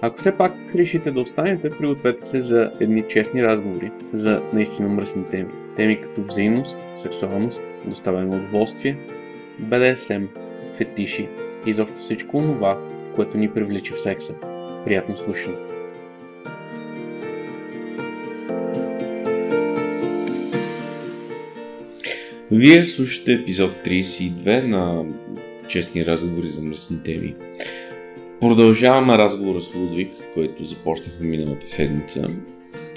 [0.00, 5.24] Ако все пак решите да останете, пригответе се за едни честни разговори за наистина мръсни
[5.30, 5.48] теми.
[5.76, 8.98] Теми като взаимност, сексуалност, доставяне на удоволствие,
[9.58, 10.24] БДСМ,
[10.76, 11.28] фетиши
[11.66, 12.80] и изобщо всичко това,
[13.14, 14.34] което ни привлича в секса.
[14.84, 15.56] Приятно слушане!
[22.50, 25.04] Вие слушате епизод 32 на
[25.68, 27.34] Честни разговори за мръсни теми.
[28.40, 32.30] Продължаваме разговора с Лудвиг, който започнахме миналата седмица.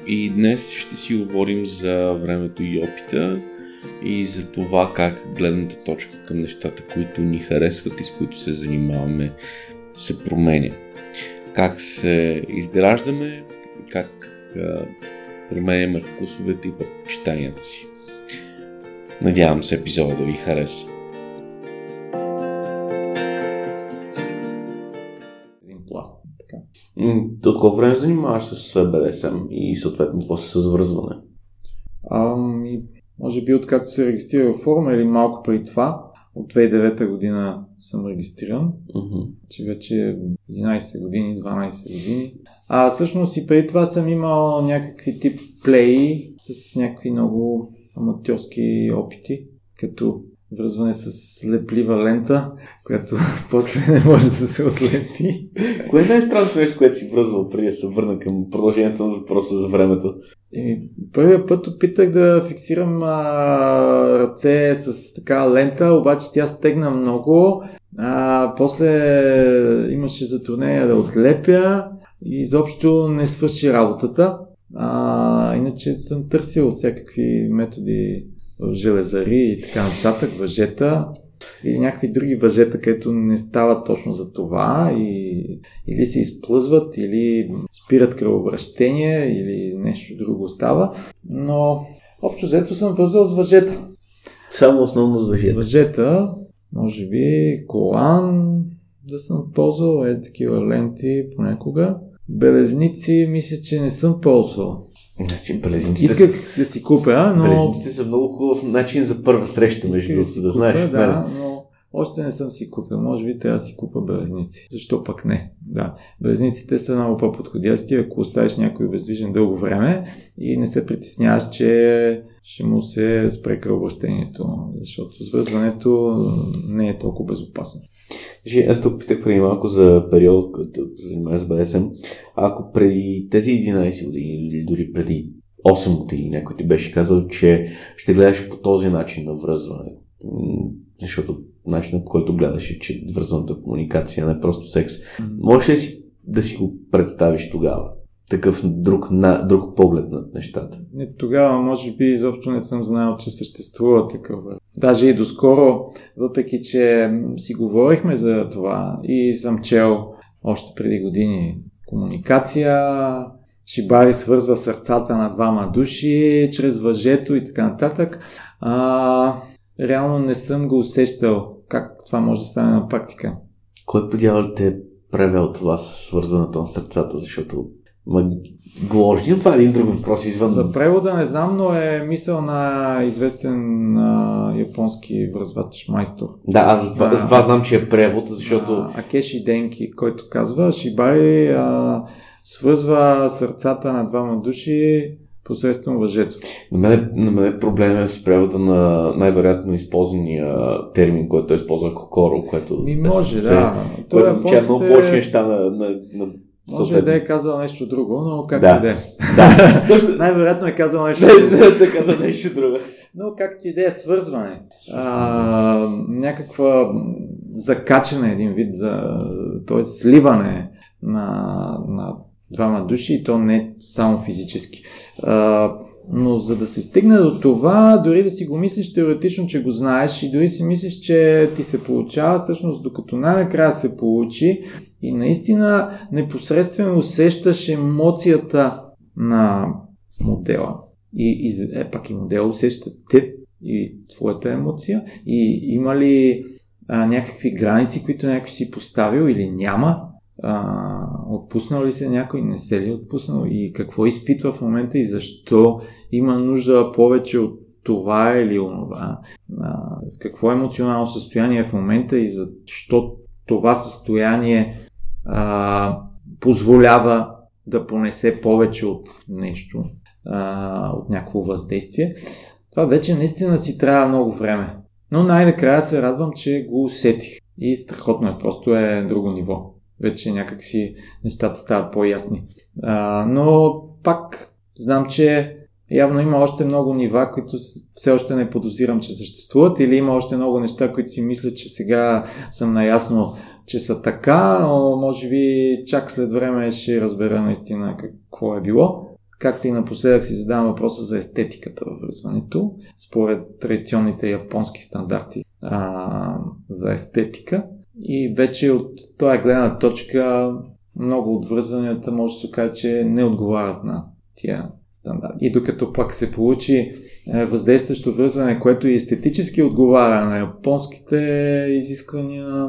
[0.08, 3.40] И днес ще си говорим за времето и опита
[4.04, 8.52] и за това как гледната точка към нещата, които ни харесват и с които се
[8.52, 9.32] занимаваме,
[9.92, 10.76] се променя.
[11.54, 13.44] Как се изграждаме,
[13.90, 14.30] как
[15.50, 17.86] променяме вкусовете и предпочитанията си.
[19.22, 20.89] Надявам се епизода да ви хареса.
[27.46, 31.16] От колко време занимаваш с БДСМ и съответно после с връзване?
[32.10, 32.82] Ами,
[33.20, 36.06] може би откакто се регистрира в форума или малко преди това.
[36.36, 39.28] От 2009 година съм регистриран, uh-huh.
[39.50, 40.20] че вече
[40.52, 42.34] 11 години, 12 години.
[42.68, 49.46] А всъщност и преди това съм имал някакви тип плеи с някакви много аматьорски опити,
[49.80, 50.24] като
[50.58, 52.52] връзване с леплива лента,
[52.86, 53.16] която
[53.52, 55.50] после не може да се отлепи.
[55.90, 59.56] Кое е най-странното нещо, което си връзвал преди да се върна към продължението на въпроса
[59.56, 60.14] за времето?
[60.54, 60.82] И
[61.14, 67.64] първият път опитах да фиксирам а, ръце с така лента, обаче тя стегна много.
[67.98, 68.90] А, после
[69.90, 71.86] имаше затруднение да отлепя
[72.26, 74.38] и изобщо не свърши работата.
[74.76, 78.26] А, иначе съм търсил всякакви методи
[78.72, 81.08] железари и така нататък, въжета
[81.64, 87.52] или някакви други въжета, където не става точно за това и, или се изплъзват, или
[87.86, 90.94] спират кръвообращение, или нещо друго става.
[91.30, 91.86] Но
[92.22, 93.88] общо взето съм вързал с въжета.
[94.50, 95.56] Само основно с въжета.
[95.56, 96.34] Въжета,
[96.74, 98.56] може би колан
[99.10, 101.98] да съм ползвал, е такива ленти понякога.
[102.30, 104.89] Белезници мисля, че не съм ползвал.
[105.28, 106.60] Значи, белезниците Исках са...
[106.60, 107.44] да си купя, но...
[107.44, 110.90] Белезниците са много хубав начин за първа среща, между другото, да, да знаеш.
[110.90, 113.02] Да, но още не съм си купил.
[113.02, 114.68] Може би трябва да си купа белезници.
[114.72, 115.54] Защо пък не?
[115.68, 115.96] Да.
[116.22, 122.24] Белезниците са много по-подходящи, ако оставиш някой обездвижен дълго време и не се притесняваш, че
[122.44, 126.18] ще му се спре кръвобращението, защото свързването
[126.68, 127.82] не е толкова безопасно.
[128.48, 131.84] Жи, аз тук питах преди малко за период, който занимава с БСМ.
[132.36, 135.34] Ако преди тези 11 години или дори преди
[135.66, 137.68] 8 години някой ти беше казал, че
[137.98, 139.92] ще гледаш по този начин на връзване,
[141.02, 144.94] защото начинът по който гледаш е, че връзваната комуникация не е просто секс.
[145.40, 147.92] Можеш ли си да си го представиш тогава?
[148.30, 150.80] Такъв друг, на, друг поглед над нещата.
[150.94, 154.40] Не, тогава, може би, изобщо не съм знаел, че съществува такъв.
[154.78, 155.86] Даже и доскоро,
[156.18, 160.08] въпреки че си говорихме за това и съм чел
[160.44, 162.86] още преди години комуникация,
[163.66, 168.20] Шибари свързва сърцата на двама души чрез въжето и така нататък.
[168.60, 169.36] А,
[169.80, 173.36] реално не съм го усещал как това може да стане на практика.
[173.86, 174.76] Кой подявал те е
[175.12, 177.66] превел това с свързването на сърцата, защото
[178.90, 180.50] Гложни, това е един друг въпрос извън.
[180.50, 186.28] За превода не знам, но е мисъл на известен а, японски връзвач майстор.
[186.48, 188.72] Да, аз с това, знам, че е превод, защото...
[188.72, 192.04] А, Акеши Денки, който казва, Шибари а,
[192.44, 195.12] свързва сърцата на двама души
[195.44, 196.36] посредством въжето.
[196.72, 200.56] На мен, на мен е проблем е с превода на най-вероятно използвания
[200.94, 203.76] термин, който е използва Кокоро, което Ми може, е, да.
[203.96, 206.28] Което е означава много повече неща на, на, на
[206.80, 208.78] може да е казал нещо друго, но както да.
[208.78, 208.96] и да е.
[209.36, 210.18] Да.
[210.18, 211.78] Най-вероятно е казал нещо друго.
[211.80, 212.78] да, е казал нещо друго.
[213.16, 214.62] Но както и да е свързване.
[214.94, 216.92] А, някаква
[217.52, 219.02] закачане един вид, за,
[219.68, 219.84] т.е.
[219.84, 220.70] сливане
[221.04, 221.26] на,
[221.88, 222.16] на
[222.52, 224.84] двама души и то не само физически.
[225.24, 225.72] А,
[226.12, 229.72] но за да се стигне до това, дори да си го мислиш теоретично, че го
[229.72, 234.62] знаеш и дори си мислиш, че ти се получава, всъщност докато най-накрая се получи
[235.02, 238.84] и наистина непосредствено усещаш емоцията
[239.18, 239.74] на
[240.22, 240.82] модела.
[241.18, 245.04] И, и е, пак и модел усеща теб и твоята емоция.
[245.26, 246.44] И има ли
[246.88, 250.02] а, някакви граници, които някой си поставил или няма?
[250.44, 250.64] А,
[251.30, 255.06] отпуснал ли се някой, не се ли е отпуснал и какво изпитва в момента и
[255.06, 259.20] защо има нужда повече от това или онова.
[259.62, 264.89] А, какво е емоционално състояние в момента и защо това състояние
[265.32, 266.02] а,
[266.40, 267.32] позволява
[267.68, 269.84] да понесе повече от нещо,
[270.26, 272.14] а, от някакво въздействие.
[272.72, 274.76] Това вече наистина си трябва много време.
[275.12, 277.38] Но най-накрая се радвам, че го усетих.
[277.58, 279.74] И страхотно е, просто е друго ниво.
[280.02, 282.44] Вече някакси нещата стават по-ясни.
[282.84, 285.56] А, но пак знам, че
[285.92, 287.58] явно има още много нива, които
[287.94, 291.70] все още не подозирам, че съществуват, или има още много неща, които си мисля, че
[291.70, 293.34] сега съм наясно,
[293.70, 299.06] че са така, но може би чак след време ще разбера наистина какво е било.
[299.40, 306.38] Както и напоследък си задавам въпроса за естетиката във връзването, според традиционните японски стандарти а,
[306.70, 307.66] за естетика.
[308.04, 310.54] И вече от тази гледна точка
[310.96, 315.46] много от връзванията може да се каже, че не отговарят на тия стандарти.
[315.46, 316.92] И докато пак се получи
[317.34, 321.16] е, въздействащо връзване, което и естетически отговаря на японските
[321.70, 322.68] изисквания,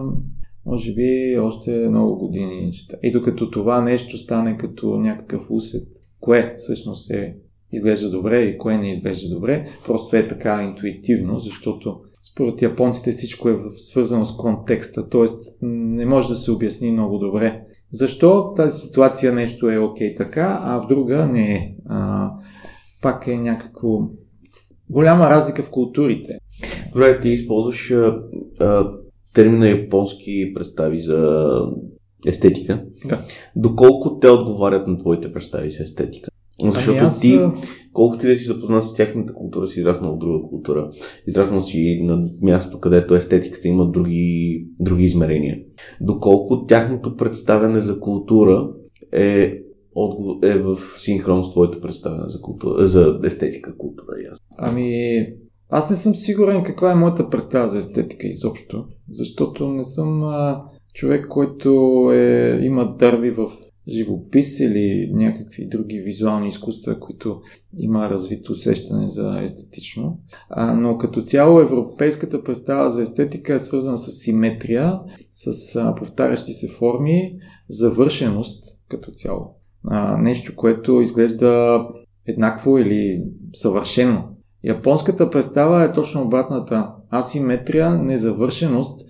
[0.67, 2.73] може би още много години.
[3.03, 5.89] И докато това нещо стане като някакъв усет,
[6.21, 7.37] кое всъщност е
[7.73, 12.01] изглежда добре и кое не изглежда добре, просто е така интуитивно, защото
[12.33, 15.27] според японците всичко е свързано с контекста, т.е.
[15.67, 20.81] не може да се обясни много добре защо тази ситуация нещо е окей така, а
[20.81, 21.75] в друга не е.
[21.89, 22.31] А,
[23.03, 23.89] пак е някакво
[24.91, 26.39] голяма разлика в културите.
[26.93, 28.23] Добре, ти използваш а,
[28.61, 28.91] а,
[29.35, 31.49] термина японски представи за
[32.27, 32.85] естетика.
[33.09, 33.25] Да.
[33.57, 36.31] Доколко те отговарят на твоите представи за естетика?
[36.65, 37.21] Защото ами аз...
[37.21, 37.39] ти,
[37.93, 40.91] колкото и да си запознат с тяхната култура, си израснал в друга култура.
[41.27, 45.59] Израснал си на място, където естетиката има други, други измерения.
[46.01, 48.69] Доколко тяхното представяне за култура
[49.13, 49.61] е,
[50.43, 54.39] е в синхрон с твоето представяне за, култура, за естетика, култура и аз.
[54.59, 55.27] Ами,
[55.71, 60.63] аз не съм сигурен каква е моята представа за естетика изобщо, защото не съм а,
[60.95, 61.71] човек, който
[62.13, 63.51] е, има дърви в
[63.89, 67.41] живопис или някакви други визуални изкуства, които
[67.79, 70.19] има развито усещане за естетично.
[70.49, 75.01] А, но като цяло европейската представа за естетика е свързана с симетрия,
[75.33, 77.39] с а, повтарящи се форми,
[77.69, 79.55] завършеност като цяло.
[79.85, 81.81] А, нещо, което изглежда
[82.27, 83.25] еднакво или
[83.55, 84.25] съвършено.
[84.65, 86.93] Японската представа е точно обратната.
[87.11, 89.01] Асиметрия, незавършеност,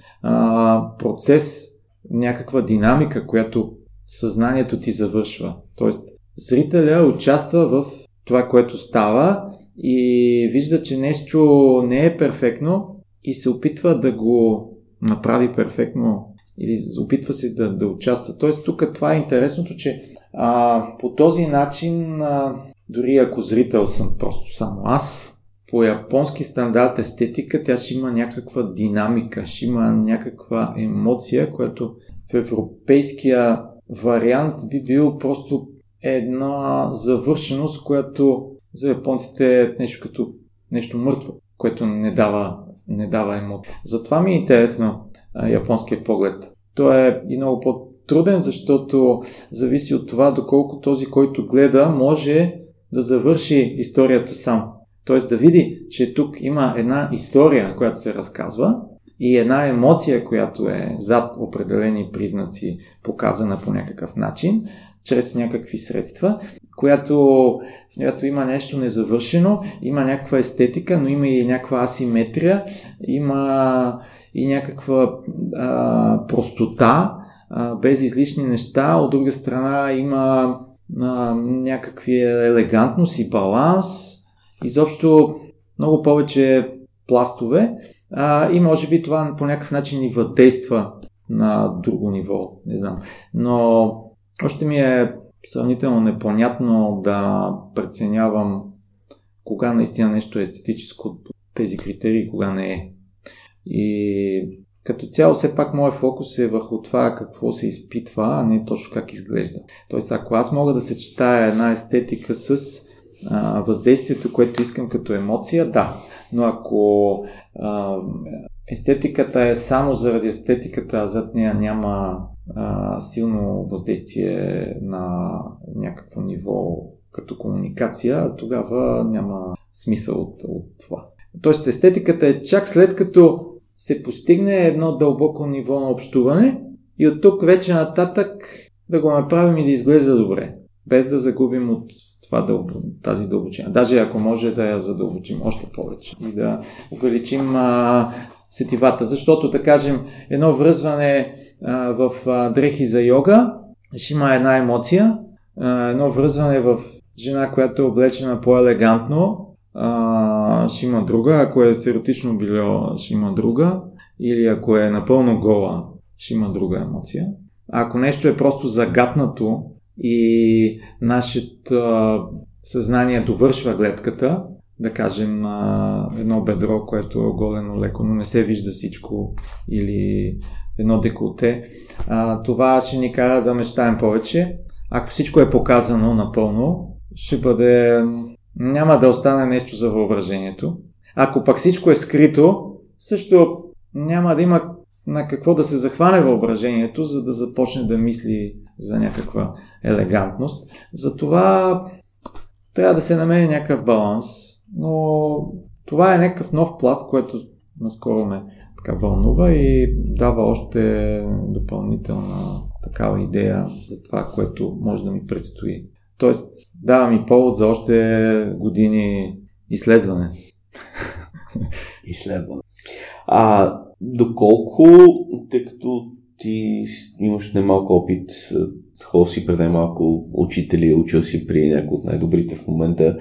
[0.98, 1.68] процес,
[2.10, 3.72] някаква динамика, която
[4.06, 5.56] съзнанието ти завършва.
[5.76, 7.86] Тоест, зрителя участва в
[8.24, 11.38] това, което става и вижда, че нещо
[11.86, 14.66] не е перфектно и се опитва да го
[15.02, 18.38] направи перфектно или опитва се да, да участва.
[18.38, 20.02] Тоест, тук това е интересното, че
[20.32, 22.56] а, по този начин, а,
[22.88, 25.36] дори ако зрител съм просто само аз,
[25.70, 31.94] по японски стандарт естетика, тя ще има някаква динамика, ще има някаква емоция, която
[32.32, 33.62] в европейския
[34.02, 35.66] вариант би бил просто
[36.02, 40.32] една завършеност, която за японците е нещо като
[40.72, 42.58] нещо мъртво, което не дава,
[42.88, 43.74] не дава емоция.
[43.84, 46.52] Затова ми е интересно а, японския поглед.
[46.74, 52.54] Той е и много по-труден, защото зависи от това доколко този, който гледа, може
[52.92, 54.72] да завърши историята сам.
[55.04, 58.80] Тоест да види, че тук има една история, която се разказва
[59.20, 64.64] и една емоция, която е зад определени признаци, показана по някакъв начин,
[65.04, 66.40] чрез някакви средства,
[66.76, 67.58] която,
[67.96, 72.64] която има нещо незавършено, има някаква естетика, но има и някаква асиметрия,
[73.08, 74.00] има
[74.34, 75.14] и някаква
[75.54, 77.16] а, простота,
[77.50, 78.96] а, без излишни неща.
[78.96, 80.56] От друга страна има
[81.00, 84.19] а, някакви елегантност и баланс.
[84.64, 85.34] Изобщо
[85.78, 86.74] много повече
[87.06, 87.72] пластове
[88.12, 90.92] а, и може би това по някакъв начин ни въздейства
[91.30, 92.96] на друго ниво, не знам.
[93.34, 93.94] Но
[94.44, 95.12] още ми е
[95.46, 98.62] сравнително непонятно да преценявам
[99.44, 101.20] кога наистина нещо е естетическо от
[101.54, 102.92] тези критерии, кога не е.
[103.66, 108.64] И като цяло, все пак моят фокус е върху това какво се изпитва, а не
[108.64, 109.58] точно как изглежда.
[109.88, 112.89] Тоест, ако аз мога да съчетая една естетика с
[113.66, 115.96] въздействието, което искам като емоция, да.
[116.32, 117.24] Но ако
[118.70, 122.26] естетиката е само заради естетиката, а зад нея няма
[122.98, 125.32] силно въздействие на
[125.74, 126.76] някакво ниво
[127.12, 131.06] като комуникация, тогава няма смисъл от, от това.
[131.42, 133.46] Тоест естетиката е чак след като
[133.76, 136.62] се постигне едно дълбоко ниво на общуване
[136.98, 138.44] и от тук вече нататък
[138.88, 140.54] да го направим и да изглежда добре,
[140.86, 141.84] без да загубим от
[142.30, 142.72] това дълбо,
[143.02, 143.68] тази дълбочина.
[143.68, 146.60] Даже ако може да я задълбочим още повече и да
[146.90, 148.08] увеличим а,
[148.50, 151.34] сетивата, защото да кажем едно връзване
[151.64, 153.54] а, в а, дрехи за йога
[153.96, 155.18] ще има една емоция,
[155.60, 156.80] а, едно връзване в
[157.18, 163.34] жена, която е облечена по-елегантно, а, ще има друга, ако е серотично било, ще има
[163.34, 163.80] друга,
[164.20, 165.84] или ако е напълно гола,
[166.16, 167.26] ще има друга емоция.
[167.72, 169.62] А ако нещо е просто загатнато
[169.98, 171.82] и нашето
[172.62, 174.44] съзнание довършва гледката,
[174.78, 175.44] да кажем
[176.20, 179.34] едно бедро, което е оголено леко, но не се вижда всичко,
[179.70, 180.36] или
[180.78, 181.62] едно деколте,
[182.44, 184.56] това ще ни кара да мечтаем повече.
[184.90, 188.02] Ако всичко е показано напълно, ще бъде...
[188.56, 190.76] няма да остане нещо за въображението.
[191.16, 193.58] Ако пък всичко е скрито, също
[193.94, 194.62] няма да има
[195.06, 200.70] на какво да се захване въображението, за да започне да мисли за някаква елегантност.
[200.94, 201.80] Затова
[202.74, 204.26] трябва да се намери някакъв баланс,
[204.76, 205.36] но
[205.86, 207.40] това е някакъв нов пласт, който
[207.80, 208.42] наскоро ме
[208.76, 212.36] така вълнува и дава още допълнителна
[212.82, 215.86] такава идея за това, което може да ми предстои.
[216.18, 219.36] Тоест, дава ми повод за още години
[219.70, 220.32] изследване.
[222.04, 222.62] Изследване.
[223.26, 224.86] А доколко,
[225.50, 226.86] тъй като ти
[227.20, 228.30] имаш немалко опит,
[229.04, 233.18] хол си пред малко учители, учил си при някои от най-добрите в момента,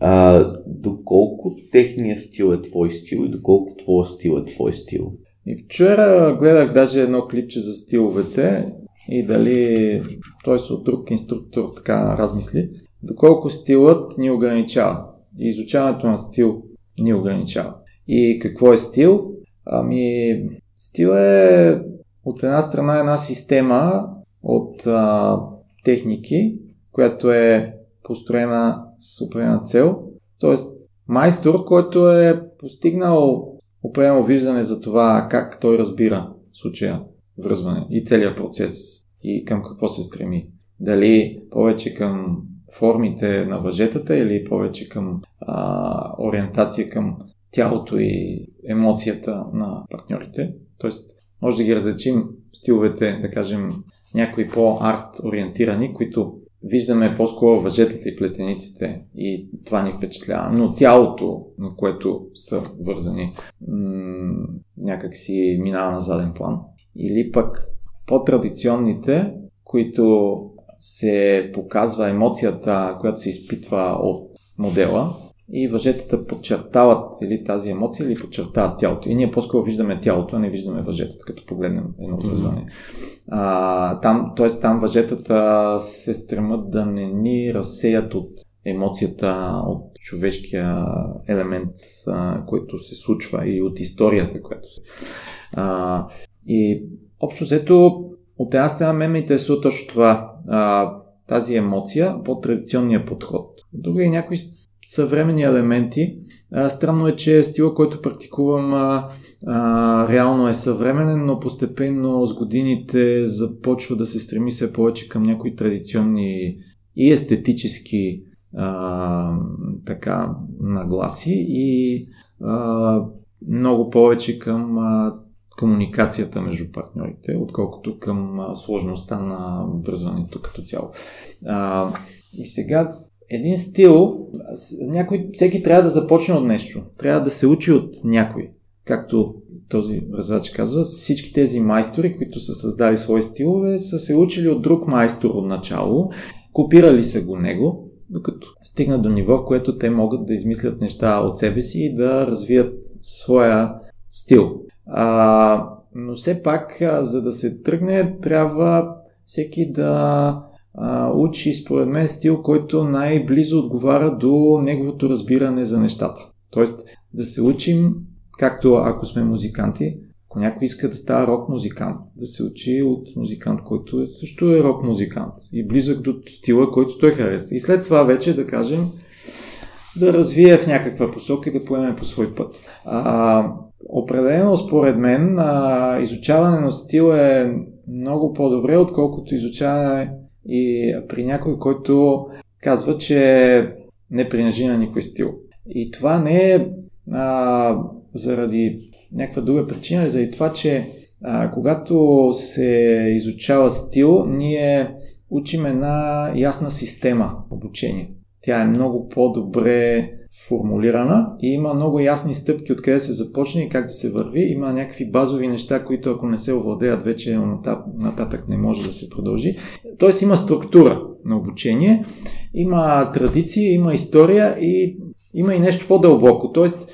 [0.00, 5.12] а, доколко техният стил е твой стил и доколко твоя стил е твой стил?
[5.46, 8.72] И вчера гледах даже едно клипче за стиловете
[9.08, 10.02] и дали
[10.44, 12.70] той се от друг инструктор така размисли,
[13.02, 15.04] доколко стилът ни ограничава
[15.38, 16.62] и изучаването на стил
[16.98, 17.74] ни ограничава.
[18.08, 19.32] И какво е стил?
[19.66, 20.42] Ами,
[20.78, 21.80] стил е
[22.24, 24.10] от една страна една система
[24.42, 25.38] от а,
[25.84, 26.58] техники,
[26.92, 30.02] която е построена с определена цел.
[30.40, 33.48] Тоест, майстор, който е постигнал
[33.82, 37.02] определено виждане за това как той разбира случая
[37.38, 40.48] връзване и целият процес и към какво се стреми.
[40.80, 42.42] Дали повече към
[42.78, 47.16] формите на въжетата или повече към а, ориентация към
[47.50, 50.54] тялото и емоцията на партньорите.
[50.78, 51.10] Тоест,
[51.42, 53.68] може да ги различим стиловете, да кажем,
[54.14, 60.52] някои по-арт ориентирани, които виждаме по-скоро въжетата и плетениците и това ни впечатлява.
[60.52, 63.32] Но тялото, на което са вързани,
[64.78, 66.60] някак си минава на заден план.
[66.96, 67.68] Или пък
[68.06, 69.34] по-традиционните,
[69.64, 70.36] които
[70.78, 75.10] се показва емоцията, която се изпитва от модела,
[75.52, 79.08] и въжетата подчертават или тази емоция, или подчертават тялото.
[79.08, 82.66] И ние по-скоро виждаме тялото, а не виждаме въжетата, като погледнем едно свързване.
[83.28, 84.48] А, там, т.е.
[84.48, 88.30] там въжетата се стремат да не ни разсеят от
[88.64, 90.86] емоцията, от човешкия
[91.28, 91.74] елемент,
[92.06, 94.80] а, който се случва и от историята, която се...
[95.54, 96.06] А,
[96.46, 96.84] и
[97.20, 98.04] общо взето,
[98.38, 100.92] от една страна ме ме интересува точно това, а,
[101.28, 103.50] тази емоция, по-традиционния подход.
[103.72, 104.36] Друга и някои
[104.86, 106.16] съвременни елементи.
[106.68, 109.08] Странно е, че стила, който практикувам, а,
[109.46, 115.22] а, реално е съвременен, но постепенно с годините започва да се стреми все повече към
[115.22, 116.56] някои традиционни
[116.96, 118.22] и естетически
[118.56, 119.38] а,
[119.86, 122.06] така нагласи и
[122.40, 123.00] а,
[123.48, 125.14] много повече към а,
[125.58, 130.90] комуникацията между партньорите, отколкото към а, сложността на връзването като цяло.
[131.46, 131.88] А,
[132.38, 132.92] и сега
[133.32, 134.26] един стил,
[134.80, 136.82] някой, всеки трябва да започне от нещо.
[136.98, 138.50] Трябва да се учи от някой.
[138.84, 139.34] Както
[139.68, 144.62] този връзач казва, всички тези майстори, които са създали свои стилове, са се учили от
[144.62, 146.10] друг майстор от начало,
[146.52, 151.38] копирали са го него, докато стигнат до ниво, което те могат да измислят неща от
[151.38, 153.74] себе си и да развият своя
[154.10, 154.60] стил.
[154.86, 162.08] А, но все пак, за да се тръгне, трябва всеки да а, учи, според мен,
[162.08, 166.28] стил, който най-близо отговаря до неговото разбиране за нещата.
[166.50, 167.94] Тоест, да се учим,
[168.38, 169.96] както ако сме музиканти,
[170.30, 174.50] ако някой иска да става рок музикант, да се учи от музикант, който е, също
[174.50, 177.56] е рок музикант и близък до стила, който той харесва.
[177.56, 178.80] И след това вече, да кажем,
[180.00, 182.70] да развие в някаква посока и да поеме по свой път.
[182.84, 183.46] А,
[183.88, 187.56] определено, според мен, а, изучаване на стил е
[187.88, 190.10] много по-добре, отколкото изучаване
[190.46, 192.26] и при някой, който
[192.60, 193.68] казва, че
[194.10, 195.34] не принадлежи на никой стил.
[195.68, 196.66] И това не е
[197.12, 197.78] а,
[198.14, 198.78] заради
[199.12, 200.86] някаква друга причина, заради това, че
[201.22, 202.68] а, когато се
[203.16, 204.90] изучава стил, ние
[205.30, 208.10] учим една ясна система обучение.
[208.42, 210.10] Тя е много по-добре
[210.48, 214.40] формулирана и има много ясни стъпки откъде се започне и как да се върви.
[214.40, 217.38] Има някакви базови неща, които ако не се овладеят вече
[217.98, 219.56] нататък не може да се продължи.
[219.98, 222.04] Тоест има структура на обучение,
[222.54, 224.98] има традиции, има история и
[225.34, 226.52] има и нещо по-дълбоко.
[226.52, 226.90] Тоест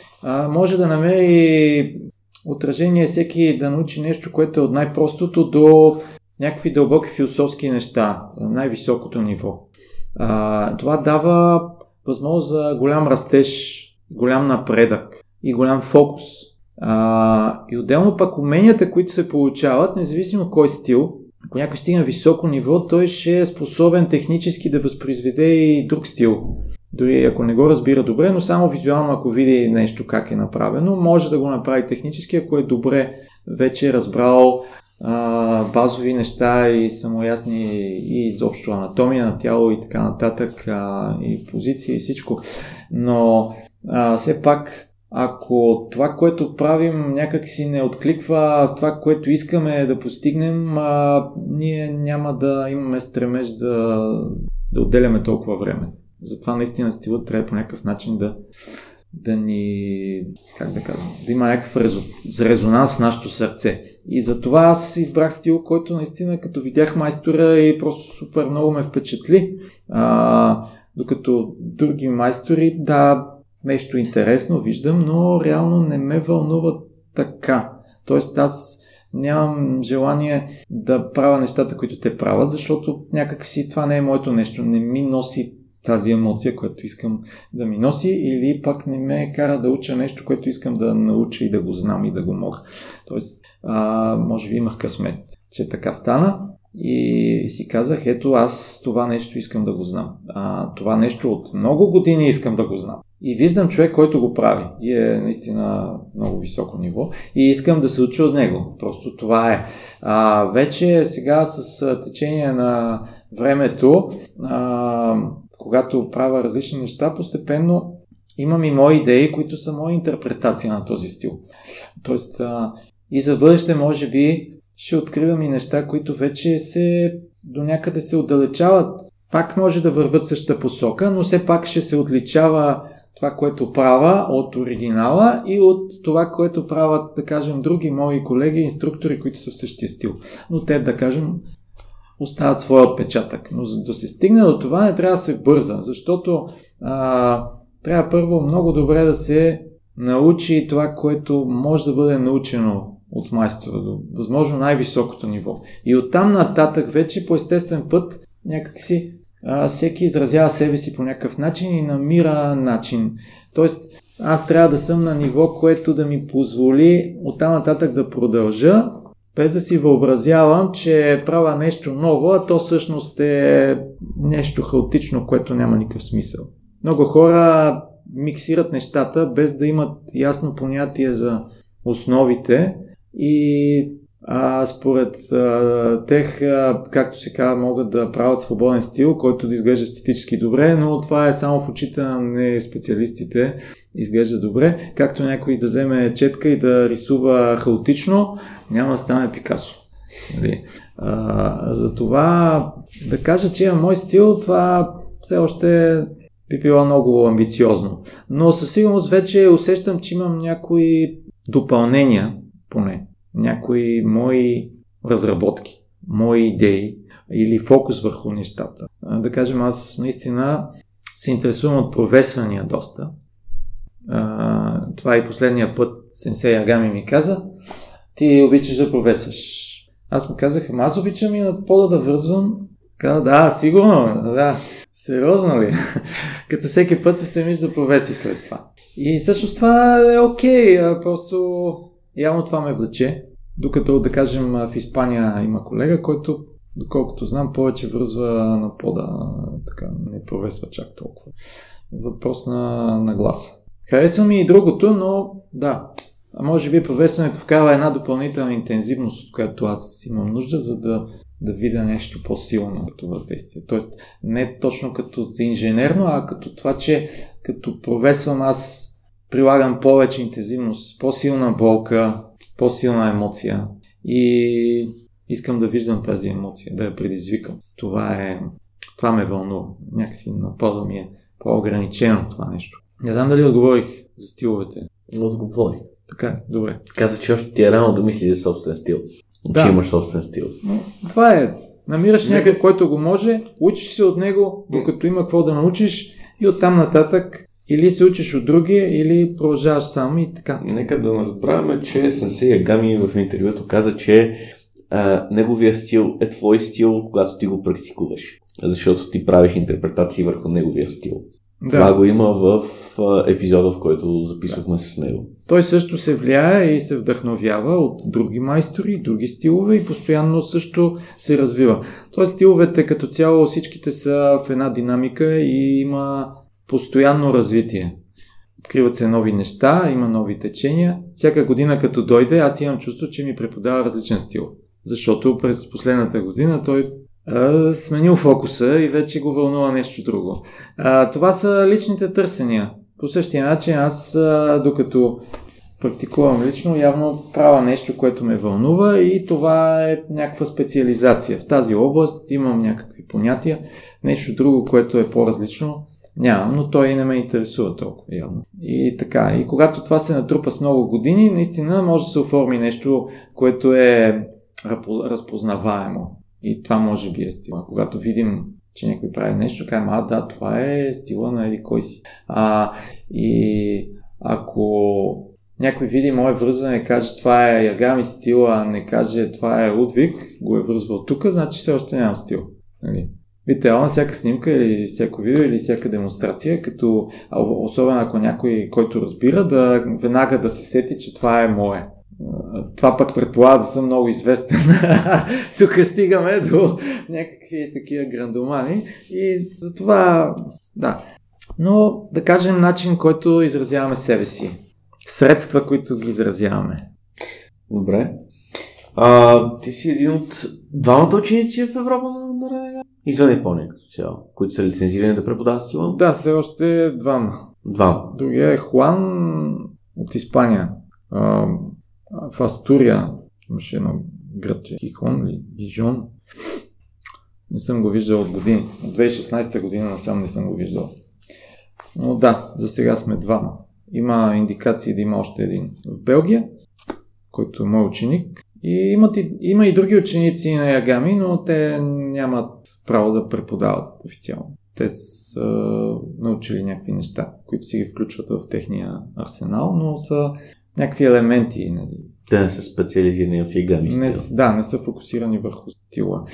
[0.49, 2.01] може да намери
[2.47, 5.97] отражение всеки да научи нещо, което е от най-простото до
[6.41, 9.61] някакви дълбоки философски неща, най-високото ниво.
[10.79, 11.63] Това дава
[12.09, 16.23] възможност за голям растеж, голям напредък и голям фокус.
[16.81, 21.13] А, и отделно пък уменията, които се получават, независимо кой стил,
[21.47, 26.43] ако някой стигне високо ниво, той ще е способен технически да възпроизведе и друг стил.
[26.93, 30.97] Дори ако не го разбира добре, но само визуално, ако види нещо как е направено,
[30.97, 33.15] може да го направи технически, ако е добре
[33.59, 34.65] вече разбрал
[35.73, 41.97] базови неща и самоясни и изобщо анатомия на тяло и така нататък, а, и позиции
[41.97, 42.41] и всичко.
[42.91, 43.53] Но
[43.89, 49.99] а, все пак ако това, което правим някак си не откликва това, което искаме да
[49.99, 54.09] постигнем, а, ние няма да имаме стремеж да,
[54.73, 55.87] да отделяме толкова време.
[56.23, 58.37] Затова наистина стилът трябва по някакъв начин да,
[59.25, 60.23] да ни,
[60.59, 62.01] как да кажа, да има някакъв резо,
[62.41, 63.83] резонанс в нашето сърце.
[64.09, 68.83] И затова аз избрах стил, който наистина като видях майстора и просто супер много ме
[68.83, 69.59] впечатли.
[69.89, 70.65] А,
[70.97, 73.27] докато други майстори, да,
[73.65, 76.79] нещо интересно виждам, но реално не ме вълнува
[77.15, 77.73] така.
[78.05, 78.83] Тоест аз
[79.15, 84.33] нямам желание да правя нещата, които те правят, защото някак си това не е моето
[84.33, 84.63] нещо.
[84.63, 85.58] Не ми носи
[85.89, 87.23] тази емоция, която искам
[87.53, 91.45] да ми носи, или пак не ме кара да уча нещо, което искам да науча
[91.45, 92.59] и да го знам и да го мога.
[93.07, 95.19] Тоест, а, може би имах късмет,
[95.51, 96.41] че така стана
[96.75, 100.15] и, си казах, ето аз това нещо искам да го знам.
[100.29, 103.01] А, това нещо от много години искам да го знам.
[103.23, 107.89] И виждам човек, който го прави и е наистина много високо ниво и искам да
[107.89, 108.77] се уча от него.
[108.79, 109.65] Просто това е.
[110.03, 113.03] А, вече сега с течение на
[113.39, 114.09] времето
[114.43, 115.17] а,
[115.59, 117.95] когато правя различни неща, постепенно
[118.39, 121.41] имам и мои идеи, които са мои интерпретация на този стил.
[122.03, 122.73] Тоест, а,
[123.11, 128.17] и за бъдеще, може би, ще откривам и неща, които вече се до някъде се
[128.17, 129.01] отдалечават.
[129.33, 132.83] Пак може да върват същата посока, но все пак ще се отличава
[133.17, 138.61] това, което правя от оригинала и от това, което правят, да кажем, други мои колеги,
[138.61, 140.17] инструктори, които са в същия стил.
[140.51, 141.35] Но те, да кажем,
[142.21, 143.49] оставят своя отпечатък.
[143.53, 146.49] Но за да се стигне до това не трябва да се бърза, защото
[146.83, 147.51] а,
[147.83, 149.61] трябва първо много добре да се
[149.97, 155.55] научи това, което може да бъде научено от майстора до възможно най-високото ниво.
[155.85, 159.13] И оттам нататък вече по естествен път някакси
[159.45, 163.13] а, всеки изразява себе си по някакъв начин и намира начин.
[163.55, 168.91] Тоест, аз трябва да съм на ниво, което да ми позволи оттам нататък да продължа
[169.39, 173.79] без да си въобразявам, че правя нещо ново, а то всъщност е
[174.17, 176.45] нещо хаотично, което няма никакъв смисъл.
[176.85, 177.83] Много хора
[178.15, 181.45] миксират нещата без да имат ясно понятие за
[181.85, 182.75] основите
[183.15, 183.99] и
[184.31, 189.55] а, според а, тех, а, както се казва, могат да правят свободен стил, който да
[189.55, 193.55] изглежда естетически добре, но това е само в очите на не специалистите
[193.95, 194.93] изглежда добре.
[194.95, 198.39] Както някой да вземе четка и да рисува хаотично,
[198.71, 199.77] няма да стане Пикасо.
[200.37, 200.65] Нали?
[200.97, 202.73] А, затова
[203.09, 206.01] да кажа, че има мой стил, това все още
[206.49, 208.03] би било много амбициозно.
[208.31, 212.35] Но със сигурност вече усещам, че имам някои допълнения,
[213.35, 214.71] някои мои
[215.05, 216.99] разработки, мои идеи
[217.33, 218.87] или фокус върху нещата.
[219.03, 220.69] Да кажем, аз наистина
[221.17, 223.11] се интересувам от провесвания доста.
[224.97, 227.45] Това и последния път сенсей Агами ми каза,
[228.15, 229.69] ти обичаш да провесваш.
[230.11, 232.59] Аз му казах, аз обичам и на пода да вързвам.
[232.99, 234.57] Каза, да, сигурно, да.
[234.93, 235.75] Сериозно ли?
[236.49, 238.65] Като всеки път се стремиш да провесиш след това.
[238.97, 241.75] И всъщност това е окей, okay, просто
[242.19, 243.25] явно това ме влече.
[243.59, 246.39] Докато, да кажем, в Испания има колега, който,
[246.77, 248.29] доколкото знам, повече връзва
[248.61, 249.31] на пода,
[249.67, 251.33] така не провесва чак толкова.
[251.93, 253.51] Въпрос на, на гласа.
[253.91, 255.91] Харесва ми и другото, но да,
[256.35, 261.07] а може би провесването вкарва една допълнителна интензивност, от която аз имам нужда, за да,
[261.41, 263.63] да видя нещо по-силно като въздействие.
[263.67, 267.09] Тоест, не точно като за инженерно, а като това, че
[267.43, 268.91] като провесвам аз
[269.31, 272.23] прилагам повече интензивност, по-силна болка,
[272.57, 273.67] по-силна емоция
[274.05, 274.89] и
[275.29, 277.59] искам да виждам тази емоция, да я предизвикам.
[277.77, 278.41] Това е,
[278.97, 279.69] това ме вълнува.
[279.93, 282.83] Някакси напълно ми е по-ограничено това нещо.
[283.03, 283.87] Не знам дали отговорих
[284.17, 284.81] за стиловете.
[285.19, 285.79] Отговори.
[286.09, 286.81] Така, добре.
[286.97, 288.99] Каза, че още ти е рано да мислиш за собствен стил.
[289.45, 289.63] Да.
[289.63, 290.47] Че имаш собствен стил.
[290.65, 291.55] Но, това е.
[291.89, 296.49] Намираш някой, който го може, учиш се от него, докато има какво да научиш и
[296.49, 300.61] оттам нататък или се учиш от другия, или продължаваш сам и така.
[300.65, 304.35] Нека да не забравяме, че Сенсей Ягами в интервюто каза, че
[304.91, 308.39] а, неговия стил е твой стил, когато ти го практикуваш.
[308.63, 311.23] Защото ти правиш интерпретации върху неговия стил.
[311.63, 311.71] Да.
[311.71, 312.63] Това го има в
[312.99, 314.79] а, епизода, в който записвахме да.
[314.79, 315.27] с него.
[315.49, 320.97] Той също се влияе и се вдъхновява от други майстори, други стилове и постоянно също
[321.19, 321.85] се развива.
[322.13, 326.33] Тоест стиловете като цяло всичките са в една динамика и има
[326.69, 327.97] постоянно развитие.
[328.59, 330.99] Откриват се нови неща, има нови течения.
[331.15, 334.49] Всяка година като дойде, аз имам чувство, че ми преподава различен стил.
[334.85, 336.93] Защото през последната година той
[337.27, 340.47] а, сменил фокуса и вече го вълнува нещо друго.
[340.77, 342.71] А, това са личните търсения.
[342.99, 345.19] По същия начин аз, а, докато
[345.81, 351.39] практикувам лично, явно правя нещо, което ме вълнува и това е някаква специализация.
[351.39, 353.59] В тази област имам някакви понятия,
[354.05, 355.87] нещо друго, което е по-различно
[356.19, 358.43] Нямам, но той не ме интересува толкова явно.
[358.63, 362.59] И така, и когато това се натрупа с много години, наистина може да се оформи
[362.59, 364.27] нещо, което е
[364.87, 366.17] разпознаваемо.
[366.43, 367.67] И това може би е стила.
[367.67, 371.83] Когато видим, че някой прави нещо, кажем, а да, това е стила на еди кой
[371.83, 372.03] си.
[372.27, 372.73] А,
[373.11, 375.29] и ако
[375.61, 380.17] някой види мое връзване каже това е Ягами стил, а не каже това е Лудвиг,
[380.43, 382.47] го е връзвал тук, значи все още нямам стил.
[382.83, 383.09] Нали?
[383.49, 387.09] Би всяка снимка или всяко видео или всяка демонстрация, като
[387.65, 391.87] особено ако някой, който разбира, да веднага да се сети, че това е мое.
[392.77, 394.59] Това пък предполага да съм много известен.
[395.59, 400.35] Тук стигаме до някакви такива грандомани и затова,
[400.77, 401.05] да.
[401.59, 404.59] Но да кажем начин, който изразяваме себе си.
[405.07, 406.89] Средства, които ги изразяваме.
[407.71, 408.13] Добре.
[409.01, 412.68] А, ти си един от двамата ученици в Европа на, на?
[413.07, 415.95] Извън Япония като цяло, които са лицензирани да преподават стила?
[415.99, 417.49] Да, все още двама.
[417.67, 418.13] Двама.
[418.15, 419.55] Другия е Хуан
[419.97, 420.71] от Испания.
[421.11, 421.47] А,
[422.33, 423.11] в Астурия
[423.51, 424.03] имаше едно
[424.37, 424.77] градче.
[424.81, 426.09] Хихон или Гижон.
[427.51, 428.61] Не съм го виждал от години.
[428.85, 430.91] От 2016 година насам не съм го виждал.
[431.97, 433.53] Но да, за сега сме двама.
[433.93, 436.45] Има индикации да има още един в Белгия,
[437.31, 438.41] който е мой ученик.
[438.63, 442.51] И имат и, има и други ученици на Ягами, но те нямат
[442.87, 444.57] право да преподават официално.
[444.77, 445.45] Те са
[446.19, 450.33] научили някакви неща, които си ги включват в техния арсенал, но са
[450.79, 451.71] някакви елементи.
[451.71, 451.99] Нали.
[452.31, 456.25] Те не са специализирани в Ягами не, Да, не са фокусирани върху стила.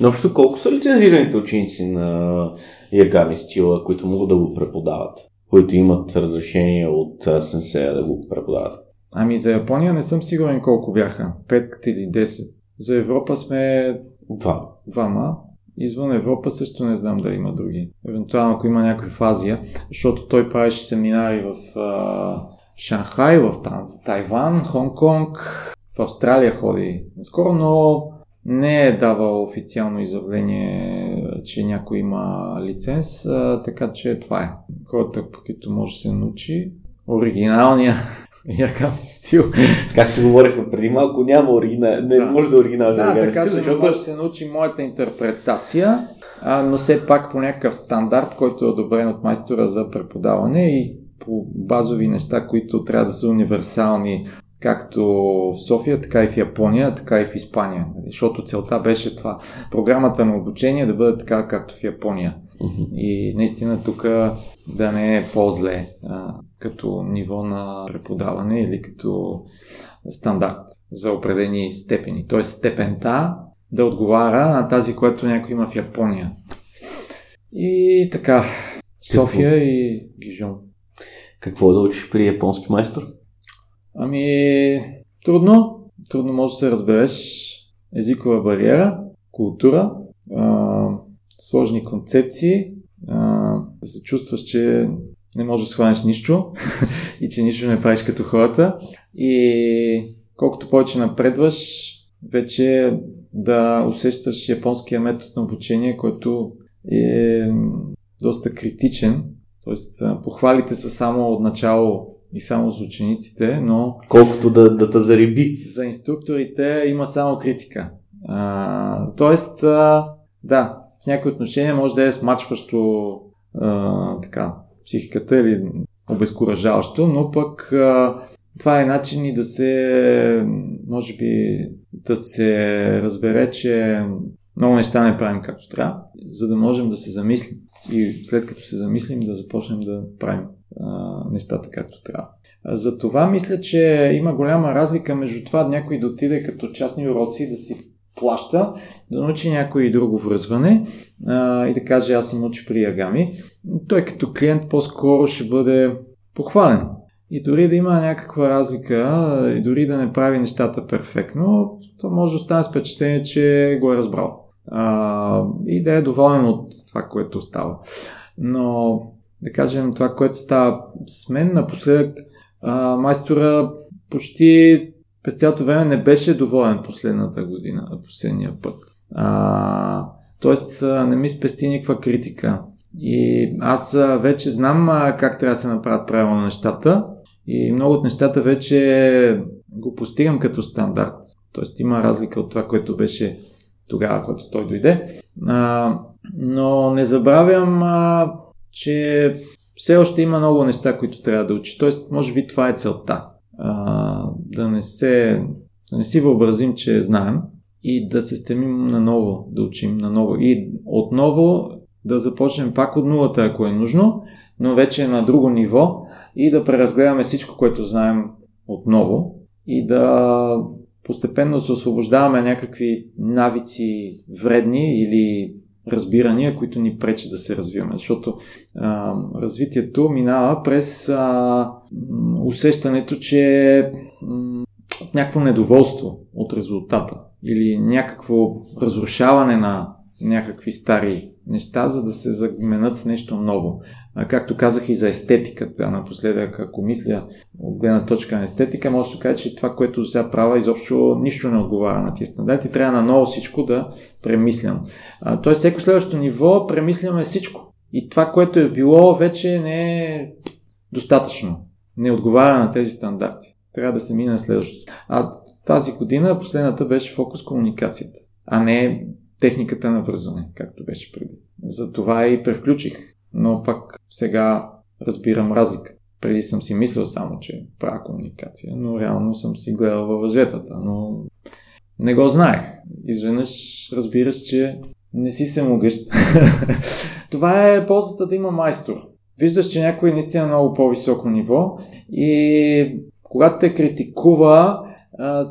[0.00, 2.52] Но общо колко са лицензираните ученици на
[2.92, 5.18] Ягами стила, които могат да го преподават?
[5.50, 8.87] Които имат разрешение от сенсея да го преподават?
[9.12, 11.32] Ами за Япония не съм сигурен колко бяха.
[11.48, 12.54] 5 или 10.
[12.78, 13.94] За Европа сме
[14.30, 14.68] Два.
[14.86, 15.36] двама.
[15.78, 17.90] Извън Европа също не знам дали има други.
[18.08, 23.62] Евентуално ако има някой в Азия, защото той правеше семинари в а, Шанхай, в
[24.04, 25.38] Тайван, Хонг-Конг,
[25.96, 28.02] в Австралия ходи скоро, но
[28.44, 34.50] не е давал официално изявление, че някой има лиценз, а, така че това е.
[34.90, 36.72] Който, по може да се научи.
[37.08, 37.94] Оригиналния
[38.58, 39.44] Ягами стил.
[39.94, 42.26] Както говорихме преди малко, няма оригинал, не да.
[42.26, 43.80] може да е оригинален да, така, стил, защото...
[43.80, 45.98] може да се научи моята интерпретация,
[46.42, 50.96] а, но все пак по някакъв стандарт, който е одобрен от майстора за преподаване и
[51.18, 54.26] по базови неща, които трябва да са универсални
[54.60, 55.02] както
[55.54, 57.86] в София, така и в Япония, така и в Испания.
[58.06, 59.38] Защото целта беше това.
[59.70, 62.36] Програмата на обучение да бъде така, както в Япония.
[62.92, 64.02] И наистина тук
[64.76, 65.88] да не е по-зле
[66.58, 69.42] като ниво на преподаване или като
[70.10, 70.60] стандарт
[70.92, 72.26] за определени степени.
[72.26, 73.36] Тоест степента
[73.72, 76.32] да отговаря на тази, която някой има в Япония.
[77.52, 78.44] И така,
[79.12, 79.64] София Какво?
[79.64, 80.54] и Гижон.
[81.40, 83.02] Какво да учиш при японски майстор?
[83.94, 84.80] Ами,
[85.24, 85.74] трудно.
[86.10, 87.44] Трудно може да се разбереш
[87.96, 89.92] езикова бариера, култура,
[90.36, 90.86] а,
[91.38, 92.72] сложни концепции,
[93.08, 94.90] а, да се чувстваш, че
[95.36, 96.52] не можеш да схванеш нищо
[97.20, 98.78] и че нищо не правиш като хората.
[99.14, 101.88] И колкото повече напредваш,
[102.32, 102.98] вече
[103.34, 106.52] да усещаш японския метод на обучение, който
[106.92, 107.42] е
[108.22, 109.24] доста критичен.
[109.64, 113.96] Тоест, похвалите са само от начало и само за учениците, но...
[114.08, 115.64] Колкото да, да те зариби.
[115.68, 117.90] За инструкторите има само критика.
[118.28, 120.08] А, тоест, а,
[120.44, 123.12] да, в някои отношения може да е смачващо
[123.54, 124.54] а, така,
[124.88, 125.62] психиката или
[126.10, 127.72] обезкуражаващо, но пък
[128.58, 130.46] това е начин и да се,
[130.88, 131.58] може би,
[131.92, 134.02] да се разбере, че
[134.56, 136.00] много неща не правим както трябва,
[136.32, 137.58] за да можем да се замислим.
[137.92, 140.44] И след като се замислим, да започнем да правим
[140.80, 142.28] а, нещата както трябва.
[142.64, 147.50] За това мисля, че има голяма разлика между това някой да отиде като частни уроци
[147.50, 148.72] да си плаща,
[149.10, 150.86] да научи някой друго връзване
[151.26, 153.32] а, и да каже аз съм учи при Ягами.
[153.88, 155.96] Той като клиент по-скоро ще бъде
[156.34, 156.88] похвален.
[157.30, 162.32] И дори да има някаква разлика, и дори да не прави нещата перфектно, то може
[162.32, 164.44] да остане с впечатление, че го е разбрал.
[164.66, 167.78] А, и да е доволен от това, което става.
[168.38, 169.02] Но,
[169.42, 172.18] да кажем, това, което става с мен, напоследък
[172.62, 173.72] а, майстора
[174.10, 174.88] почти
[175.22, 178.76] през цялото време не беше доволен последната година, последния път.
[179.14, 180.06] А,
[180.40, 182.62] тоест, не ми спести никаква критика.
[182.98, 187.04] И аз вече знам как трябва да се направят правилно нещата
[187.46, 191.14] и много от нещата вече го постигам като стандарт.
[191.52, 193.38] Тоест има разлика от това, което беше
[193.88, 195.20] тогава, когато той дойде.
[195.46, 195.94] А,
[196.36, 198.32] но не забравям, а,
[198.72, 199.34] че
[199.74, 201.78] все още има много неща, които трябва да учи.
[201.78, 203.24] Тоест, може би това е целта.
[203.58, 205.42] А, да, не се,
[205.92, 207.40] да не си въобразим, че знаем
[207.82, 210.36] и да се стремим наново да учим наново.
[210.38, 211.70] И отново
[212.04, 214.22] да започнем пак от нулата, ако е нужно,
[214.60, 216.02] но вече на друго ниво
[216.36, 218.24] и да преразгледаме всичко, което знаем
[218.68, 219.34] отново
[219.66, 220.56] и да
[221.04, 225.54] постепенно се освобождаваме някакви навици вредни или
[225.92, 227.92] разбирания, които ни пречат да се развиваме.
[227.96, 228.34] Защото
[228.76, 231.70] а, развитието минава през а,
[232.44, 233.90] усещането, че
[234.22, 234.64] м-
[235.14, 242.96] някакво недоволство от резултата или някакво разрушаване на някакви стари неща, за да се заменят
[242.96, 243.80] с нещо ново.
[244.14, 247.26] А, както казах и за естетиката напоследък, ако мисля
[247.58, 251.18] от гледна точка на естетика, може да се каже, че това, което сега правя, изобщо
[251.20, 252.68] нищо не отговаря на тия стандарти.
[252.68, 253.88] Трябва наново всичко да
[254.22, 254.86] премислям.
[255.20, 257.74] А, тоест, всеко следващо ниво премисляме всичко.
[257.92, 260.32] И това, което е било, вече не е
[260.92, 261.66] достатъчно.
[261.96, 263.56] Не отговаря на тези стандарти.
[263.72, 264.92] Трябва да се мине на следващото.
[265.08, 265.32] А
[265.66, 269.06] тази година последната беше фокус комуникацията, а не
[269.40, 271.34] техниката на вързване, както беше преди.
[271.64, 272.98] Затова и превключих,
[273.34, 274.70] но пък сега
[275.02, 275.94] разбирам разлика.
[276.20, 280.74] Преди съм си мислил само, че правя комуникация, но реално съм си гледал във въжетата,
[280.84, 281.24] но
[281.98, 282.60] не го знаех.
[283.06, 283.52] Изведнъж
[283.92, 284.80] разбираш, че
[285.14, 286.10] не си се могъщ.
[287.30, 289.08] Това е ползата да има майстор.
[289.38, 291.78] Виждаш, че някой е наистина много по-високо ниво
[292.12, 294.80] и когато те критикува,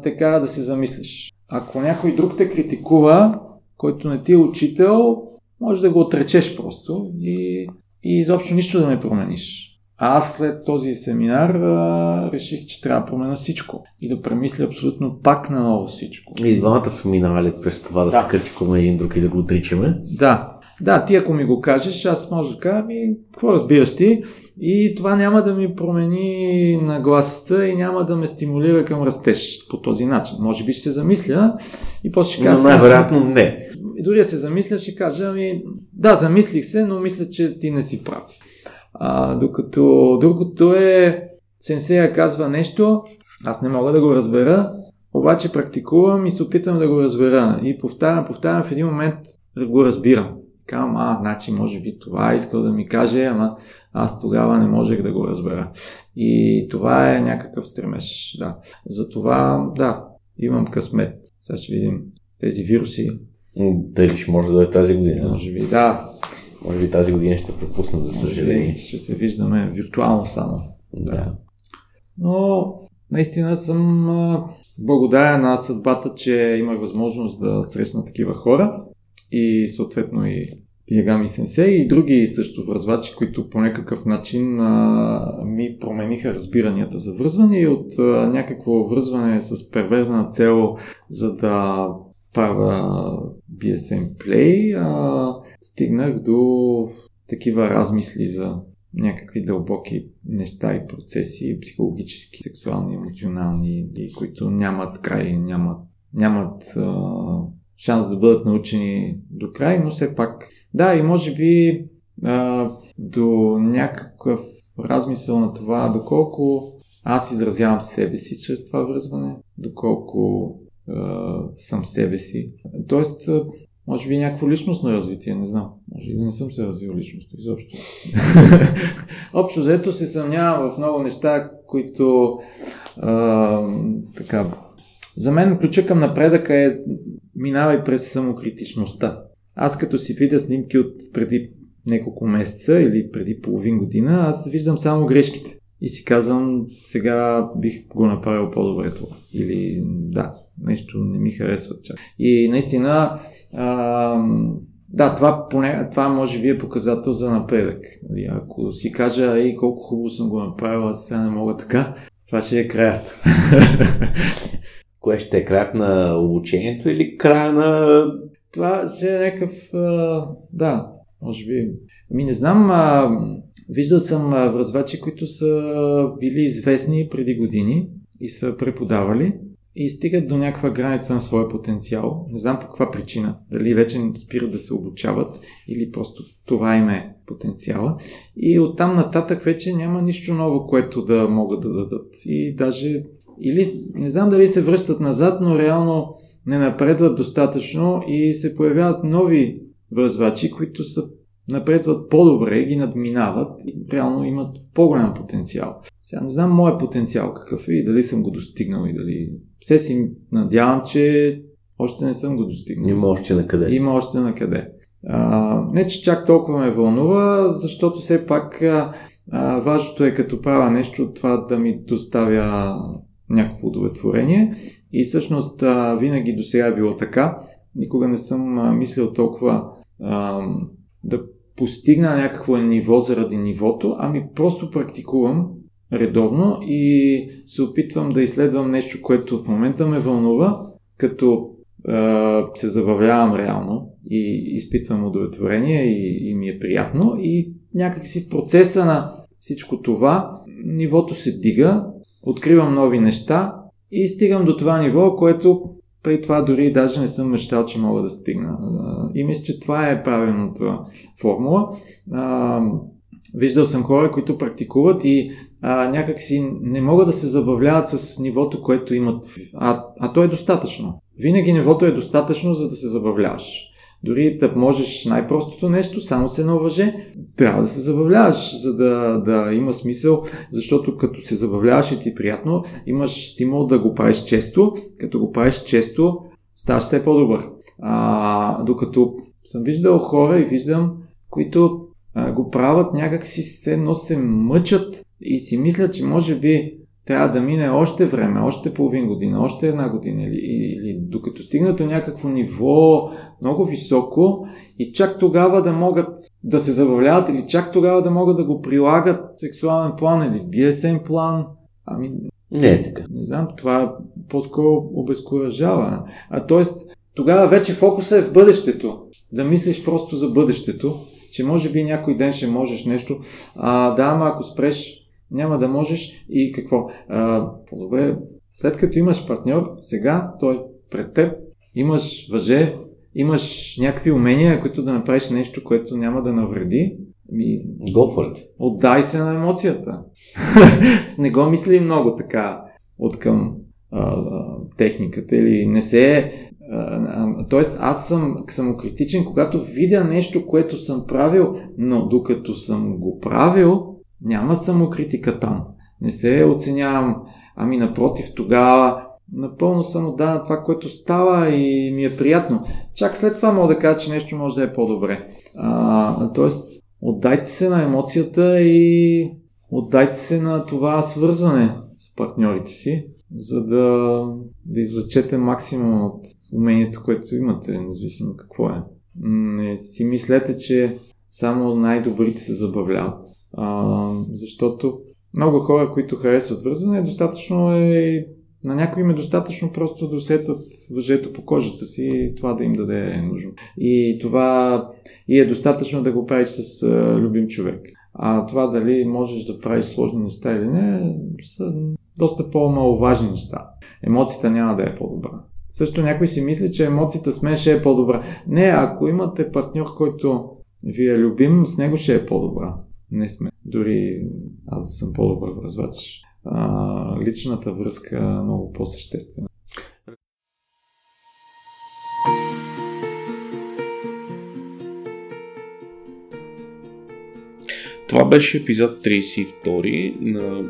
[0.03, 1.33] те кара да се замислиш.
[1.49, 3.39] Ако някой друг те критикува,
[3.77, 5.23] който не ти е учител,
[5.61, 7.67] може да го отречеш просто и,
[8.03, 9.67] и изобщо нищо да не промениш.
[9.99, 14.63] А аз след този семинар а, реших, че трябва да променя всичко и да премисля
[14.63, 16.33] абсолютно пак на ново всичко.
[16.45, 18.21] И двамата са минали през това да, да.
[18.21, 20.01] се критикуваме един друг и да го отричаме.
[20.05, 24.23] Да, да, ти ако ми го кажеш, аз може да кажа, ми, какво разбираш ти?
[24.61, 29.81] И това няма да ми промени нагласата и няма да ме стимулира към растеж по
[29.81, 30.37] този начин.
[30.39, 31.57] Може би ще се замисля
[32.03, 32.57] и после ще кажа...
[32.57, 33.69] Но най-вероятно не.
[33.97, 35.63] И дори да се замисля, ще кажа, ами,
[35.93, 38.23] да, замислих се, но мисля, че ти не си прав.
[38.93, 41.23] А, докато другото е,
[41.59, 43.01] сенсея казва нещо,
[43.45, 44.71] аз не мога да го разбера,
[45.13, 47.59] обаче практикувам и се опитам да го разбера.
[47.63, 49.19] И повтарям, повтарям, в един момент
[49.67, 50.35] го разбирам.
[50.67, 53.57] Казвам, а, значи може би това е искал да ми каже, ама
[53.93, 55.71] аз тогава не можех да го разбера.
[56.15, 58.57] И това е някакъв стремеж, да.
[58.89, 60.05] Затова, да,
[60.37, 61.15] имам късмет.
[61.41, 62.01] Сега ще видим
[62.39, 63.09] тези вируси.
[63.75, 65.29] Дали ще може да е тази година?
[65.29, 66.11] Може би, да.
[66.65, 68.75] Може би тази година ще пропусна, за съжаление.
[68.75, 70.61] Ще се виждаме виртуално само.
[70.93, 71.33] Да.
[72.17, 72.73] Но
[73.11, 74.07] наистина съм
[74.77, 78.83] благодарен на съдбата, че имах възможност да срещна такива хора
[79.31, 80.49] и съответно и
[80.91, 87.15] Ягами Сенсей и други също връзвачи, които по някакъв начин а, ми промениха разбиранията за
[87.15, 90.75] връзване и от а, някакво връзване с перверзна цел,
[91.09, 91.87] за да
[92.33, 93.19] правя
[93.57, 96.89] BSM Play, а, стигнах до
[97.29, 98.55] такива размисли за
[98.93, 105.79] някакви дълбоки неща и процеси, психологически, сексуални, емоционални, и които нямат край, нямат,
[106.13, 107.01] нямат а,
[107.77, 110.49] шанс да бъдат научени до край, но все пак.
[110.73, 111.83] Да, и може би
[112.23, 114.41] а, до някакъв
[114.79, 116.63] размисъл на това, доколко
[117.03, 120.53] аз изразявам себе си чрез това връзване, доколко
[120.89, 122.51] а, съм себе си.
[122.87, 123.29] Тоест,
[123.87, 125.69] може би някакво личностно развитие, не знам.
[125.95, 127.77] Може и да не съм се развил личностно изобщо.
[129.33, 132.37] Общо взето се съмнявам в много неща, които
[132.97, 133.61] а,
[134.17, 134.51] така.
[135.17, 136.71] За мен ключа към напредъка е
[137.37, 139.23] минавай през самокритичността.
[139.55, 141.51] Аз като си видя снимки от преди
[141.85, 145.57] няколко месеца или преди половин година, аз виждам само грешките.
[145.81, 149.15] И си казвам, сега бих го направил по-добре това.
[149.33, 151.97] Или да, нещо не ми харесва чак.
[152.19, 153.19] И наистина,
[153.53, 154.17] а,
[154.89, 157.83] да, това, поне, това може би е показател за напредък.
[158.09, 161.95] Нали, ако си кажа, ей, колко хубаво съм го направил, аз сега не мога така,
[162.27, 163.15] това ще е краят.
[165.07, 168.05] Кое ще е краят на обучението или края на...
[168.53, 169.69] Това ще е някакъв...
[170.53, 170.91] Да,
[171.21, 171.71] може би...
[172.11, 173.09] Ами не знам, а,
[173.69, 175.73] виждал съм връзвачи, които са
[176.19, 177.89] били известни преди години
[178.21, 179.33] и са преподавали
[179.75, 182.25] и стигат до някаква граница на своя потенциал.
[182.29, 183.37] Не знам по каква причина.
[183.51, 187.97] Дали вече спират да се обучават или просто това им е потенциала.
[188.37, 192.13] И оттам нататък вече няма нищо ново, което да могат да дадат.
[192.25, 193.03] И даже
[193.41, 199.03] или не знам дали се връщат назад, но реално не напредват достатъчно и се появяват
[199.03, 199.61] нови
[199.95, 201.01] връзвачи, които са
[201.49, 205.81] напредват по-добре, ги надминават и реално имат по-голям потенциал.
[206.03, 209.29] Сега не знам моят потенциал какъв е и дали съм го достигнал и дали...
[209.59, 211.41] Все си надявам, че
[211.79, 212.89] още не съм го достигнал.
[212.89, 213.75] Има още на къде.
[213.75, 214.69] Има още на къде.
[215.07, 218.93] А, не, че чак толкова ме вълнува, защото все пак а,
[219.59, 222.75] важното е като правя нещо, това да ми доставя
[223.29, 224.53] някакво удовлетворение.
[224.93, 227.37] И всъщност а, винаги до сега е било така.
[227.75, 229.63] Никога не съм а, мислил толкова
[230.01, 230.41] а,
[231.03, 231.21] да
[231.55, 235.47] постигна някакво ниво заради нивото, ами просто практикувам
[235.93, 240.61] редовно и се опитвам да изследвам нещо, което в момента ме вълнува,
[240.97, 241.49] като
[241.89, 248.29] е, се забавлявам реално и изпитвам удовлетворение и, и ми е приятно и някакси в
[248.29, 251.85] процеса на всичко това нивото се дига,
[252.27, 253.55] откривам нови неща
[253.91, 255.61] и стигам до това ниво, което
[256.03, 258.57] при това дори даже не съм мечтал, че мога да стигна.
[259.15, 260.79] И мисля, че това е правилната
[261.21, 261.69] формула.
[263.35, 266.17] Виждал съм хора, които практикуват и а, някак
[266.61, 269.25] не могат да се забавляват с нивото, което имат.
[269.55, 271.01] А, а то е достатъчно.
[271.19, 273.63] Винаги нивото е достатъчно, за да се забавляваш.
[274.07, 276.95] Дори да можеш най-простото нещо, само се едно въже,
[277.35, 282.09] трябва да се забавляваш, за да, да има смисъл, защото като се забавляваш и ти
[282.09, 284.73] е приятно, имаш стимул да го правиш често.
[284.99, 286.17] Като го правиш често,
[286.55, 287.49] ставаш все по-добър.
[287.79, 289.13] А, докато
[289.45, 290.97] съм виждал хора и виждам,
[291.29, 291.79] които
[292.13, 297.27] а, го правят някакси се едно се мъчат и си мислят, че може би трябва
[297.27, 301.85] да мине още време, още половин година, още една година или, или докато стигнат до
[301.85, 303.09] някакво ниво
[303.41, 304.47] много високо
[304.79, 306.09] и чак тогава да могат
[306.43, 310.39] да се забавляват или чак тогава да могат да го прилагат в сексуален план или
[310.39, 311.45] в BSM план.
[311.85, 312.11] Ами,
[312.51, 313.03] не е така.
[313.11, 313.97] Не знам, това
[314.29, 316.03] по-скоро обезкуражава.
[316.29, 316.61] А т.е.
[317.15, 318.99] тогава вече фокуса е в бъдещето.
[319.31, 320.99] Да мислиш просто за бъдещето,
[321.31, 323.19] че може би някой ден ще можеш нещо.
[323.55, 326.87] А, да, ама ако спреш няма да можеш и какво?
[327.07, 328.17] А, по-добре,
[328.53, 330.59] след като имаш партньор, сега той
[330.91, 331.33] пред теб,
[331.75, 332.73] имаш въже,
[333.15, 336.97] имаш някакви умения, които да направиш нещо, което няма да навреди,
[337.31, 337.61] ми...
[337.91, 338.45] Go for it.
[338.59, 340.03] Отдай се на емоцията.
[341.17, 342.61] не го мисли много така
[342.99, 343.55] от към
[343.91, 346.33] а, а, техниката или не се
[347.49, 353.96] Тоест, аз съм самокритичен, когато видя нещо, което съм правил, но докато съм го правил,
[354.21, 355.63] няма самокритика там.
[356.01, 357.15] Не се оценявам.
[357.55, 359.03] Ами напротив, тогава
[359.33, 362.63] напълно съм отдан на това, което става и ми е приятно.
[362.95, 365.29] Чак след това мога да кажа, че нещо може да е по-добре.
[365.55, 369.31] А, тоест, отдайте се на емоцията и
[369.71, 374.25] отдайте се на това свързване с партньорите си, за да,
[374.65, 378.83] да извлечете максимум от умението, което имате, независимо какво е.
[379.21, 380.97] Не си мислете, че
[381.29, 383.25] само най-добрите се забавляват.
[383.57, 384.99] А, защото
[385.37, 388.25] много хора, които харесват вързване, е достатъчно е
[388.65, 390.59] на някои им е достатъчно просто да усетят
[390.95, 393.51] въжето по кожата си и това да им даде нужно.
[393.77, 394.89] И това
[395.27, 397.87] и е достатъчно да го правиш с а, любим човек.
[398.13, 401.73] А това дали можеш да правиш сложни неща или не, са
[402.17, 403.69] доста по-маловажни неща.
[404.03, 405.31] Емоцията няма да е по-добра.
[405.69, 408.23] Също някой си мисли, че емоцията с мен ще е по-добра.
[408.47, 410.49] Не, ако имате партньор, който
[410.83, 412.75] ви е любим, с него ще е по-добра.
[413.11, 413.51] Не сме.
[413.65, 414.27] Дори
[414.67, 416.21] аз да съм по-добър връзвач.
[417.25, 419.47] Личната връзка е много по-съществена.
[428.09, 430.69] Това беше епизод 32 на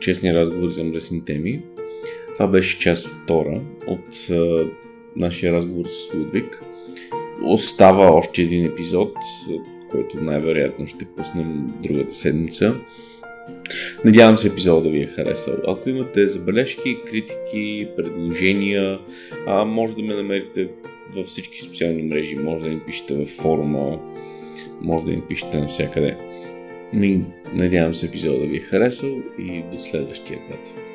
[0.00, 1.62] Честни разговори за мръсни теми.
[2.34, 4.28] Това беше част втора от
[5.16, 6.62] нашия разговор с Лудвиг.
[7.44, 9.14] Остава още един епизод,
[9.90, 12.74] който най-вероятно ще пуснем другата седмица.
[14.04, 15.54] Надявам се епизода да ви е харесал.
[15.68, 18.98] Ако имате забележки, критики, предложения,
[19.46, 20.68] а, може да ме намерите
[21.12, 23.98] във всички социални мрежи, може да ми пишете във форума,
[24.80, 26.16] може да ми пишете навсякъде.
[26.92, 30.85] Ми, надявам се епизода да ви е харесал и до следващия път.